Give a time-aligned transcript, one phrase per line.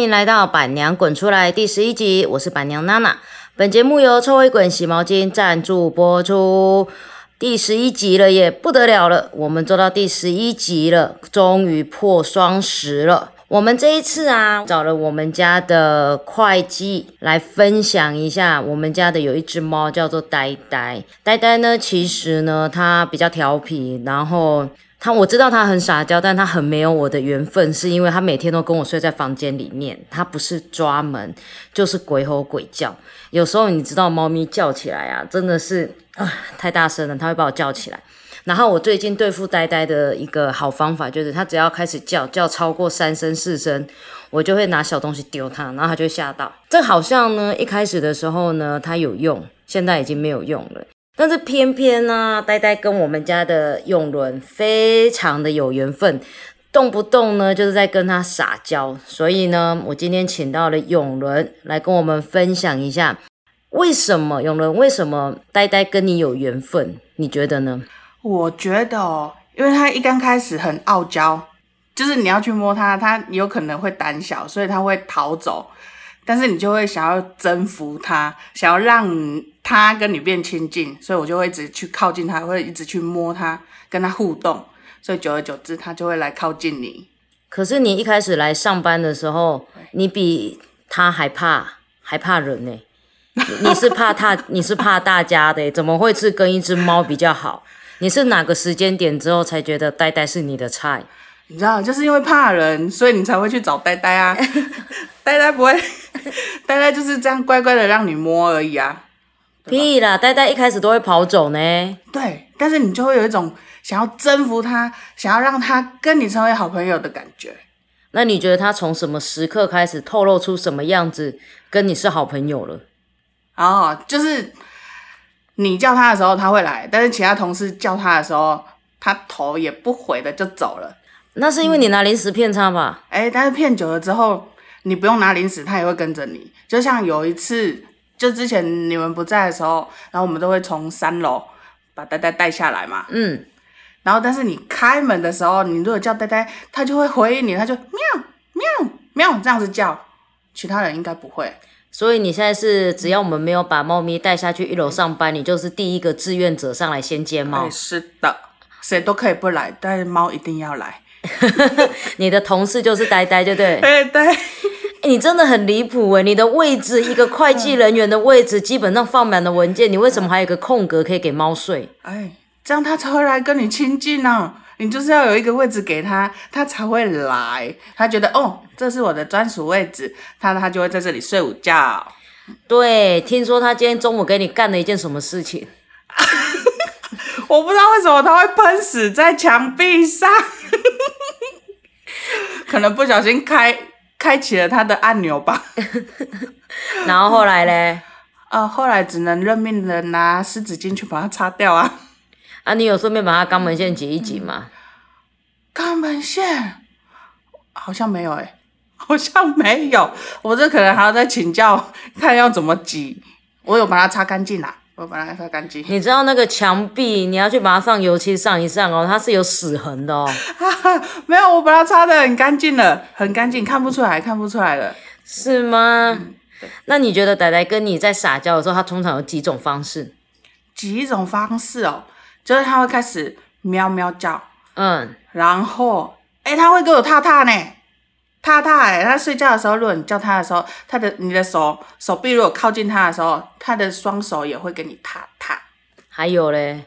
[0.00, 3.18] 欢迎来到《板娘滚出来》第十一集，我是板娘娜娜。
[3.54, 6.88] 本节目由臭味滚洗毛巾赞助播出。
[7.38, 13.32] 第十一集了耶，不得了了，我们做到第十一集了，终于破双十了。
[13.48, 21.04] 我们这一次啊，找了我们家的会计来分享一下，我们家的有一只猫叫做呆呆。
[21.22, 24.66] 呆呆呢，其实呢，它比较调皮，然后
[25.00, 31.34] 它我知道它很撒娇，但它很没有我的缘分，是因为它每天都跟我睡在房间里面，它不是抓门
[31.72, 32.94] 就是鬼吼鬼叫。
[33.30, 37.98] 有时候你知道，猫咪叫起来啊，真的是啊太大声了，它会把我叫起来。
[38.44, 43.86] 然后我最近对付呆呆的一个好方法，就是它只要开始叫，叫超过三声四声，
[44.28, 46.52] 我就会拿小东西丢它，然后它就吓到。
[46.68, 50.84] 这好像呢，一开始的时候呢，它有用，现在已经没有用了。
[51.20, 56.18] 但是偏偏呢，呆呆跟我们家的永伦非常的有缘分，
[56.72, 58.96] 动不动呢就是在跟他撒娇。
[59.04, 63.18] 所以呢，我今天请到了永伦来跟我们分享一下，
[63.68, 66.96] 为什么永伦为什么呆呆跟你有缘分？
[67.16, 67.82] 你觉得呢？
[68.22, 71.48] 我觉得哦，因为他一刚开始很傲娇，
[71.94, 75.70] 就是你要去摸它，它有可能会胆小，所以他会逃走。
[76.24, 79.06] 但是你就会想要征服他，想要让
[79.62, 84.64] 它跟你变亲近，所以我就会一直去靠近它，会一直去摸它，跟它互动。
[85.02, 87.08] 所以久而久之，它就会来靠近你。
[87.48, 92.82] 可是你一开始来上班的时候，你比它还怕，还怕人呢、
[93.34, 97.64] 你你是怕它，你是怕大家的、怎么会是跟一只猫比较好？
[97.98, 101.04] 你是哪个时间点之后才觉得呆呆是你的菜？
[101.48, 104.36] 你知道，就是因为怕人，所以你才会去找呆呆啊。
[105.24, 105.72] 呆呆不会，
[106.66, 109.04] 呆呆就是这样乖乖的让你摸而已啊。
[109.70, 111.98] 屁啦，呆呆一开始都会跑走呢。
[112.12, 117.56] 对，但是你就会有一种想要征服他，想要让他跟你成为好朋友的感觉。
[118.10, 121.38] 那你觉得他从什么时刻开始透露出什么样子，
[121.70, 122.80] 跟你是好朋友了？
[123.56, 124.52] 哦，就是
[125.54, 128.64] 你叫他的时候他会来，但是其他同事叫他的时候，
[128.98, 130.96] 他头也不回的就走了。
[131.34, 133.04] 那是因为你拿零食骗他吧？
[133.08, 134.48] 哎，但是骗久了之后，
[134.82, 136.50] 你不用拿零食，他也会跟着你。
[136.66, 137.84] 就像有一次，
[138.20, 141.42] 就之前你们不在的时候，然后我们都会从三楼
[141.94, 143.06] 把呆呆带下来嘛。
[143.08, 143.46] 嗯，
[144.02, 147.82] 然后但是你开门的时候，你如果叫呆呆，它就会回应你，它就喵
[148.52, 149.98] 喵喵这样子叫，
[150.52, 151.50] 其他人应该不会。
[151.90, 157.70] 所以你现在是只要我们没有把猫咪带下去一楼上班，你就是第一个志愿者上来先接猫哎，。
[157.70, 158.36] 是的，
[158.82, 161.00] 谁都可以不来，但是猫一定要来。
[162.18, 163.80] 你的同事就是呆呆，对不对？
[164.12, 164.36] 对
[165.02, 171.88] 你真的很离谱诶，你的位置一个会计人员的位置，基本上放满了文件，你为什么还有一个空格可以给猫睡？
[172.02, 172.32] 哎，
[172.64, 177.74] 这样它才会来跟你亲近呢、你就是要有一个位置给它，它才会来。
[177.96, 182.06] 它觉得哦，这是我的专属位置，它它就会在这里睡午觉。
[182.66, 185.66] 对，听说他今天中午给你干了一件什么事情？
[187.46, 190.28] 我不知道为什么它会喷死在墙壁上，
[192.66, 193.76] 可能不小心开
[194.20, 195.64] 开启了它的按钮吧。
[197.06, 198.00] 然后后来嘞，
[198.50, 201.94] 啊， 后来只能任命人拿湿纸巾去把它擦掉啊。
[202.64, 204.66] 啊，你有顺便把他肛门线挤一挤吗？
[205.74, 206.82] 肛门线
[207.72, 208.58] 好像没有哎、
[208.96, 210.10] 好像没有。
[210.42, 213.22] 我这可能还要再请教，看要怎么挤。
[213.62, 215.82] 我有把它擦干净啦，我有把它擦干净。
[215.88, 220.28] 你知道那个墙壁，你要去把它上油漆上一上哦，它是有死痕的哦。
[221.24, 224.94] 没有，我把它擦的很干净了，很干净，看不出来，看不出来了。
[225.24, 226.18] 是吗？
[226.84, 230.14] 那你觉得仔仔跟你在撒娇的时候，他通常有几种方式？
[230.74, 232.04] 几种方式哦，
[232.44, 234.42] 就是它会开始喵喵叫，
[234.74, 237.52] 嗯，然后哎，它会给我踏踏呢。
[238.42, 245.60] 踏踏哎，他睡觉的时候，如果你叫他的时候，他的你的手手臂如果靠近他的时候，他的双手也会给你踏踏。
[246.08, 246.84] 还有嘞，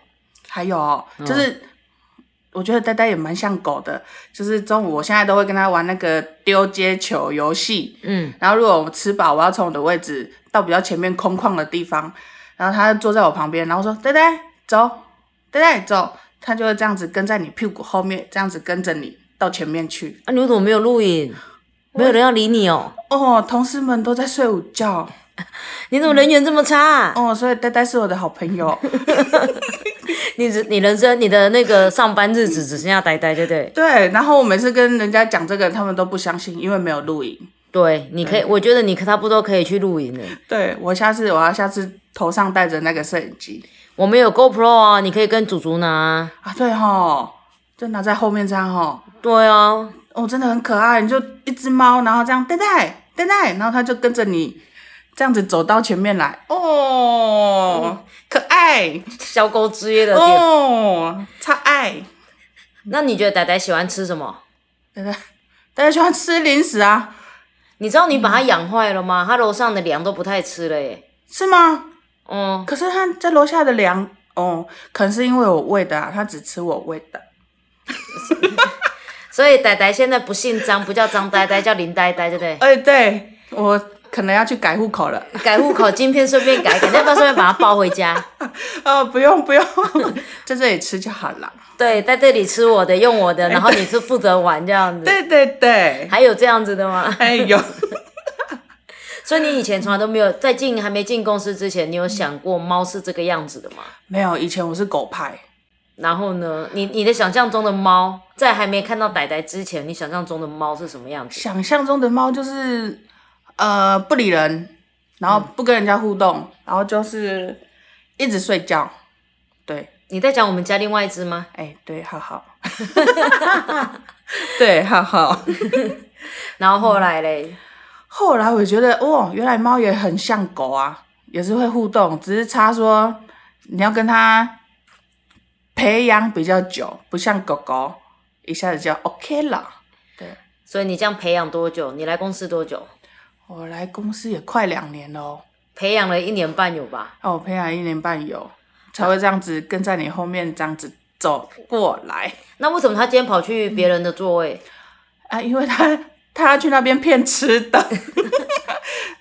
[0.49, 1.61] 还有哦就是，
[2.51, 4.01] 我觉得呆呆也蛮像狗的，
[4.31, 12.11] 就是中午我现在都会跟他玩那个丢接球游戏，嗯，然后如果我吃饱，我要从我的位置到比较前面空旷的地方，
[12.57, 14.89] 然后他坐在我旁边，然后说呆呆走，
[15.49, 20.21] 呆呆走，他就会这样子跟在你屁股后面，这样子跟着你到前面去。
[20.25, 21.33] 啊，你为什么没有录影？
[21.93, 22.91] 没有人要理你哦？
[23.09, 25.07] 哦，同事们都在睡午觉，
[25.89, 27.11] 你怎么人缘这么差？
[27.15, 28.75] 哦，所以呆呆是我的好朋友。
[30.37, 33.71] 你只你人生你的那个上班日子 只剩下呆呆，对不对？
[33.75, 37.37] 对，然后我每次跟人家讲这个，他们都不相信，因为没有录影。
[37.71, 40.23] 对，你可以，我觉得你差不多可以去录影了。
[40.47, 43.63] 对我下次我要下次头上戴着那个摄影机
[43.95, 46.31] 我们有 GoPro 啊，你可以跟祖祖拿啊。
[46.41, 47.31] 啊，对哈，
[47.77, 54.61] 就拿在后面这样哈，对啊，哦，真的很可爱，你就一只猫，然后这样呆呆呆呆，然后它就跟着你
[55.15, 60.13] 这样子走到前面来，哦，可爱，小狗之夜的。
[60.19, 62.03] 哦，超爱。
[62.87, 64.39] 那你觉得呆呆喜欢吃什么？
[64.93, 65.11] 呆呆，
[65.73, 67.15] 呆呆喜欢吃零食啊？
[67.77, 69.25] 你知道你把它养坏了吗？
[69.25, 71.01] 它楼上的粮都不太吃了耶。
[71.31, 71.85] 是吗？
[72.27, 77.21] 嗯，可是它在楼下的粮，哦，可能是因为我喂的啊，他只吃我喂的。
[79.33, 82.55] 所以呆呆现在不姓张，不叫张呆呆，叫林呆呆，对不对？
[82.59, 83.81] 哎、对我
[84.11, 85.25] 可能要去改户口了。
[85.43, 88.23] 改户口今天顺便改改，要不要顺便把它抱回家？
[88.85, 89.65] 哦，不用不用，
[90.45, 91.51] 在这里吃就好了。
[91.75, 95.03] 对，在这里吃我的，用我的，然后你是负责玩这样子。
[95.03, 97.15] 对对对，还有这样子的吗？
[97.17, 97.59] 哎有，
[99.25, 103.77] 所以你以前从来都没有在进还没进公司之前，你有想过猫是这个样子的吗？
[104.05, 105.39] 没有，以前我是狗派。
[105.95, 111.39] 然后呢，你你的想象中的猫，在还没看到仔仔之前，你想象中的猫是什么样子？
[111.39, 112.99] 想象中的猫就是
[113.57, 114.69] 呃不理人，
[115.19, 117.55] 然后不跟人家互动，然后就是
[118.17, 118.89] 一直睡觉。
[119.65, 121.45] 对，你在讲我们家另外一只吗？
[121.53, 122.43] 哎对，浩浩，
[124.57, 125.41] 对浩浩。
[126.57, 127.55] 然后后来嘞，
[128.07, 133.13] 后来我觉得，哦，原来猫也很像狗啊，也是会互动，只是差说
[133.69, 134.59] 你要跟它
[135.75, 137.93] 培养比较久，不像狗狗
[138.43, 139.67] 一下子就 OK 了。
[140.17, 140.27] 对，
[140.65, 141.91] 所以你这样培养多久？
[141.93, 142.87] 你来公司多久？
[143.47, 145.41] 我来公司也快两年喽，
[145.75, 147.15] 培养了一年半有吧？
[147.21, 148.49] 哦，我培养一年半有，
[148.93, 154.61] 才会这样子跟在你后面这样子走过来那为什么他今天跑去别人的座位？
[155.29, 155.99] 啊，因为他
[156.33, 157.79] 他要去那边骗吃的。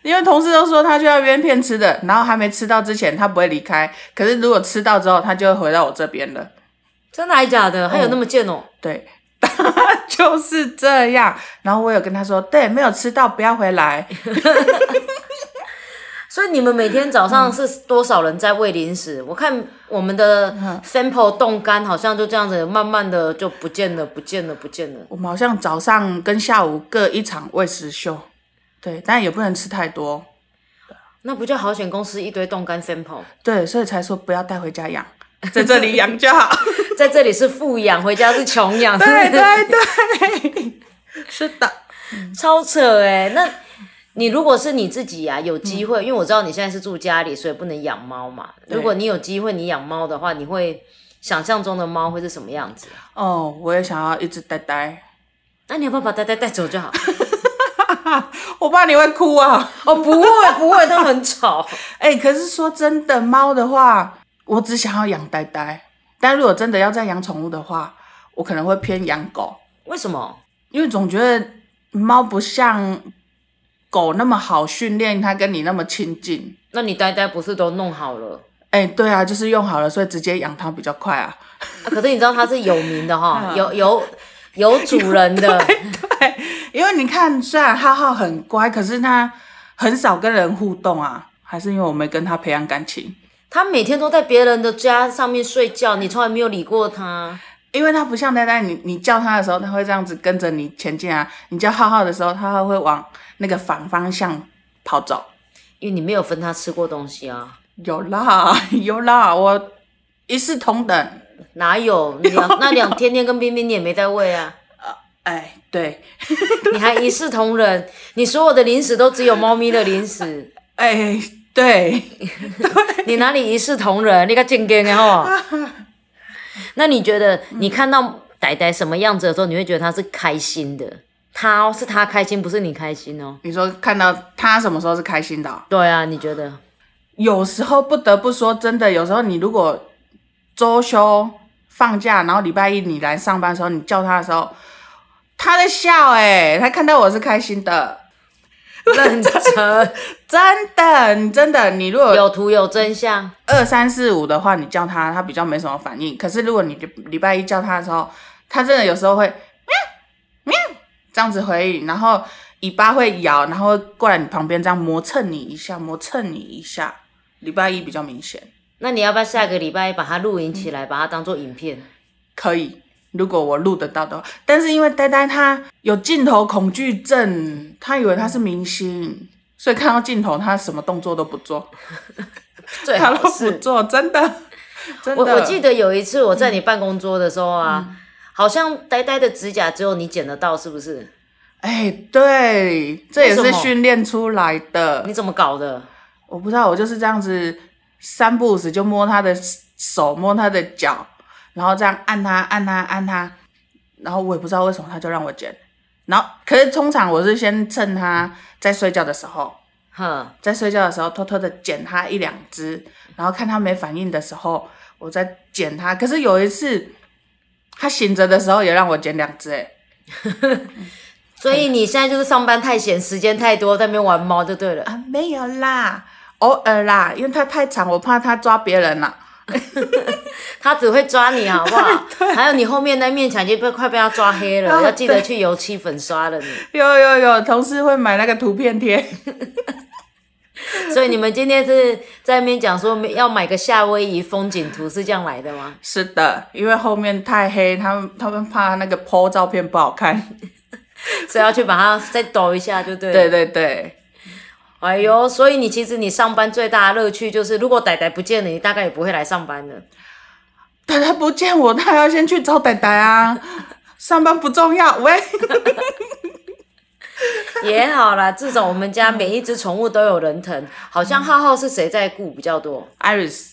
[0.02, 6.46] 因为同事都说他去那边骗吃的，然后还没吃到之前他不会离开，可是如果吃到之后，他就会回到我这边了。
[7.12, 7.88] 真的还假的？
[7.88, 9.06] 还有那么贱哦、对，
[10.08, 11.36] 就是这样。
[11.62, 14.08] 然后我有跟他说，对，没有吃到不要回来。
[16.30, 19.22] 所以你们每天早上是多少人在喂零食？
[19.24, 25.00] 我看我们的 sample 冻干好像就这样子，慢慢的就不见了，不见了，不见了。
[25.10, 28.18] 我们好像早上跟下午各一场喂食秀，
[28.82, 30.22] 对，但也不能吃太多，
[31.22, 31.88] 那不就好险？
[31.88, 35.06] 公司一堆冻干 sample，对，所以才说不要带回家养，
[35.52, 36.50] 在这里养就好。
[36.98, 40.80] 在这里是富养，回家是穷养， 对对对，
[41.28, 41.72] 是的，
[42.36, 43.48] 超扯哎、那
[44.14, 48.50] 你如果是你自己呀、有机会，因为我知道你现在是住家里，所以不能养猫嘛。
[48.66, 50.82] 如果你有机会你养猫的话，你会
[51.20, 52.88] 想象中的猫会是什么样子？
[53.14, 55.02] 哦，我也想要一只呆呆，
[55.68, 56.92] 那你要不要把呆呆带走就好？
[58.58, 59.70] 我怕你会哭啊。
[59.84, 60.26] 哦，不会
[60.58, 61.66] 不会，它很吵。
[61.98, 65.80] 哎、可是说真的，猫的话，我只想要养呆呆。
[66.20, 67.94] 但如果真的要再养宠物的话，
[68.34, 69.54] 我可能会偏养狗，
[69.86, 70.36] 为什么？
[70.70, 71.46] 因为总觉得
[71.90, 73.00] 猫不像
[73.90, 76.56] 狗那么好训练，它跟你那么亲近。
[76.70, 78.40] 那你呆呆不是都弄好了？
[78.70, 81.36] 哎、对啊，就是用好了，所以直接养它比较快啊。
[81.84, 84.02] 啊可是你知道它是有名的哈，嗯 有有
[84.54, 85.62] 有主人的。
[86.72, 89.32] 对，因为你看，虽然浩浩很乖，可是他
[89.74, 93.14] 很少跟人互动啊，还是因为我没跟他培养感情。
[93.50, 97.38] 他每天都在别人的家上面睡觉，你从来没有理过他。
[97.72, 101.26] 因为他不像呆呆，你你叫他的时候，他会这样子跟着你前进啊。
[101.48, 103.02] 你叫浩浩的时候，他会往
[103.38, 104.42] 那个反方向
[104.84, 105.24] 跑走。
[105.78, 109.70] 因为你没有分他吃过东西啊，有啦， 有啦，我
[110.26, 111.08] 一视同等。
[111.54, 114.54] 哪有两那两天天跟冰冰你也没在喂啊，
[115.24, 116.00] 哎，对，
[116.72, 121.16] 你还一视同仁，你所有的零食都只有猫咪的零食，哎，
[121.54, 122.02] 对，
[123.06, 124.28] 你哪里一视同仁？
[124.28, 125.26] 你个贱根的吼。
[126.74, 130.84] 那你觉得你看到呆呆什么样子的时候，你会觉得他是开心的？
[131.32, 133.38] 他哦，是他开心，不是你开心哦。
[133.42, 136.52] 你说看到他什么时候是开心的哦、对啊，你觉得？
[137.16, 139.90] 有时候不得不说，真的，有时候你如果
[140.56, 141.30] 周休
[141.68, 144.50] 放假，然后礼拜一你来上班的时候，你叫他的时候，
[145.44, 147.98] 他在笑、哎，他看到我是开心的，
[148.94, 149.32] 认真，
[150.28, 153.28] 真的，你真的，你如果有图有真相。
[153.46, 156.16] 二三四五的话，你叫他，他比较没什么反应。
[156.16, 158.08] 可是如果你礼礼拜一叫他的时候，
[158.48, 159.74] 他真的有时候会喵
[160.44, 160.56] 喵
[161.12, 162.22] 这样子回应，然后
[162.60, 166.94] 尾巴会摇，然后过来你旁边这样磨蹭你一下，磨蹭你一下。
[167.40, 168.40] 礼拜一比较明显，
[168.78, 171.82] 那你要不要下个礼拜把它录影起来，把它当做影片？
[172.36, 172.80] 可以。
[173.12, 181.70] 如果我录得到的话，但是因为呆呆他有镜头恐惧症，他以为他是明星，所以看到镜头他什么动作都不做，
[182.84, 183.50] 最他都不。
[183.58, 184.34] 做，真的，
[185.02, 185.22] 真的。
[185.22, 187.96] 我我记得有一次我在你办公桌的时候啊，嗯
[188.34, 191.06] 好像呆呆的指甲只有你剪得到，是不是？
[191.60, 195.12] 哎，对，这也是训练出来的你。
[195.12, 195.82] 怎么搞的？
[196.26, 197.56] 我不知道，我就是这样子，
[198.00, 199.36] 三步五时就摸他的
[199.76, 201.06] 手，摸他的脚，
[201.54, 203.30] 然后这样按它，按它，按它，
[204.02, 205.54] 然后我也不知道为什么他就让我剪。
[206.06, 209.54] 然后，可是通常我是先趁他在睡觉的时候，
[209.92, 214.68] 哼，在睡觉的时候偷偷的剪他一两只，然后看他没反应的时候，
[214.98, 215.94] 我再剪他。
[215.94, 216.88] 可是有一次，
[217.78, 219.70] 他醒着的时候也让我剪两只，哎，
[221.36, 224.82] 所以你现在就是上班太闲，时间太多，在那边玩猫就对了。
[224.84, 226.04] 啊，没有啦，
[226.38, 229.16] 偶尔啦，因为它太长，我怕它抓别人啦。
[230.60, 232.06] 他只会抓你，好不好？
[232.34, 236.78] 还有你后面那面墙已经被快被他抓黑了，啊要记得去油漆粉刷了你。
[236.78, 239.04] 有有有，同事会买那个图片贴。
[240.94, 245.74] 所以你们今天是在那边讲说要买个夏威夷风景图，是这样来的吗？
[245.82, 250.22] 是的，因为后面太黑，他们他们怕那个 PO 照片不好看。
[251.28, 253.12] 所以要去把它再抖一下，就对了。
[253.12, 253.96] 对对对，
[254.82, 259.74] 哎呦，所以你其实你上班最大的乐趣就是，如果仔仔不见了，你大概也不会来上班了。
[260.84, 263.38] 呆呆不见我，他要先去找仔仔啊。
[263.96, 265.22] 上班不重要，喂，
[267.62, 270.66] 也好啦，至少我们家每一只宠物都有人疼。
[270.90, 273.50] 好像浩浩是谁在顾比较多？Iris，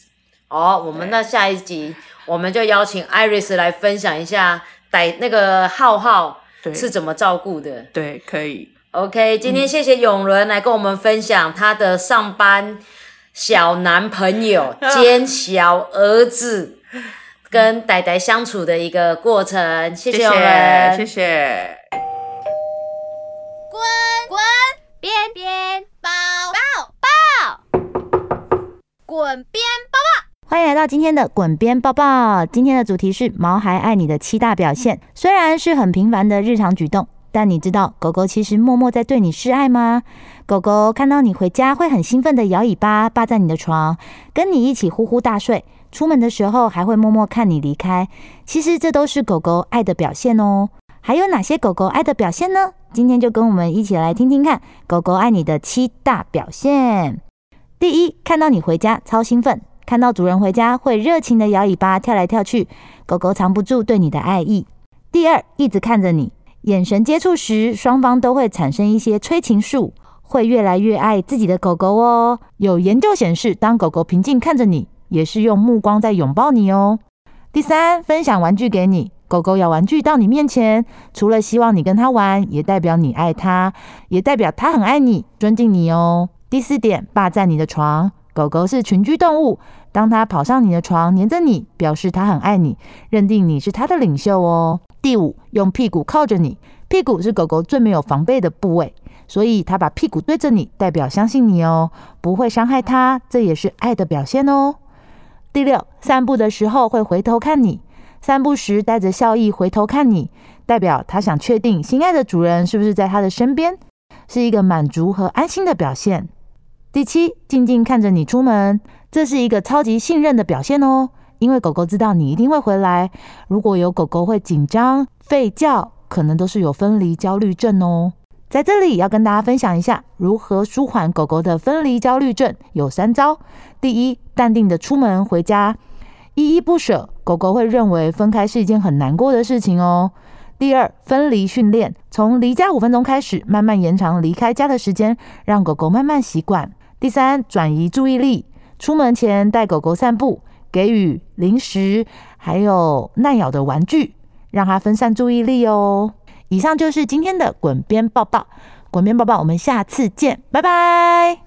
[0.48, 1.96] 哦，我们那下一集
[2.26, 7.86] 我们就邀请 Iris 来分享一下逮那个浩浩对是怎么照顾的。
[7.94, 12.80] 对，可以，OK，今天谢谢永伦来跟我们分享他的上班
[13.32, 16.80] 小男朋友 兼小儿子
[17.52, 21.78] 跟仔仔相处的一个过程，谢谢永伦，谢谢。
[23.70, 23.80] 滚
[24.28, 24.40] 滚
[25.00, 26.10] 边边抱
[26.52, 27.62] 抱抱，
[29.06, 30.50] 滚边抱抱。
[30.50, 32.44] 欢迎来到今天的滚边抱抱。
[32.48, 35.00] 今天的主题是毛孩爱你的七大表现。
[35.14, 40.04] 虽然是很平凡的日常举动，但你知道狗狗其实默默在对你示爱吗？
[40.46, 43.98] 狗狗看到你回家会很兴奋的摇尾巴，霸在你的床，
[44.34, 45.64] 跟你一起呼呼大睡。
[45.92, 48.08] 出门的时候还会默默看你离开。
[48.46, 50.70] 其实这都是狗狗爱的表现哦。
[51.02, 52.74] 还有哪些狗狗爱的表现呢？
[52.94, 57.22] 今天就跟我们一起来听听看狗狗爱你的七大表现。
[57.80, 62.68] 第一，看到你回家超兴奋，看到主人回家会热情的摇尾巴、跳来跳去，
[63.06, 64.68] 狗狗藏不住对你的爱意。
[65.12, 66.32] 第二，一直看着你，
[66.64, 72.40] 眼神接触时，双方都会产生一些催情素，会越来越爱自己的狗狗哦。
[72.58, 77.00] 有研究显示，当狗狗平静看着你，也是用目光在拥抱你哦。
[77.54, 79.12] 第三，分享玩具给你。
[79.30, 83.72] 狗狗咬玩具到你面前，除了希望你跟它玩，也代表你爱它，
[84.10, 86.30] 也代表它很爱你、尊敬你哦。
[86.50, 88.12] 第四点，霸占你的床。
[88.34, 89.60] 狗狗是群居动物，
[89.92, 92.78] 当它跑上你的床，黏着你，表示它很爱你，
[93.10, 94.80] 认定你是它的领袖哦。
[95.02, 96.58] 第五，用屁股靠着你。
[96.88, 98.94] 屁股是狗狗最没有防备的部位，
[99.28, 104.76] 所以它把屁股对着你，代表相信你哦，不会伤害它，这也是爱的表现哦。
[105.54, 107.80] 第六，散步的时候会回头看你，
[108.22, 110.32] 散步时带着笑意回头看你，
[110.66, 113.78] 代表它想确定心爱的主人是不是在它的身边，
[114.28, 116.28] 是一个满足和安心的表现。
[116.92, 123.10] 第七，静静看着你出门，这是一个超级信任的表现哦，因为狗狗知道你一定会回来。
[123.48, 128.14] 如果有狗狗会紧张、吠叫，可能都是有分离焦虑症哦。
[128.50, 133.40] 在这里要跟大家分享一下如何舒缓狗狗的分离焦虑症，有三招。
[133.80, 135.78] 第一，淡定的出门回家，
[136.34, 140.12] 依依不舍，狗狗会认为分开是一件很难过的事情哦。
[140.58, 145.16] 第二，分离训练，从离家五分钟开始，慢慢延长离开家的时间，
[145.46, 146.72] 让狗狗慢慢习惯。
[147.00, 148.46] 第三，转移注意力，
[148.80, 150.42] 出门前带狗狗散步，
[150.72, 152.06] 给予零食，
[152.38, 154.14] 还有耐咬的玩具，
[154.52, 156.14] 让它分散注意力哦。
[156.50, 158.48] 以上就是今天的滚边抱抱，
[158.90, 161.42] 滚边抱抱，我们下次见，拜拜。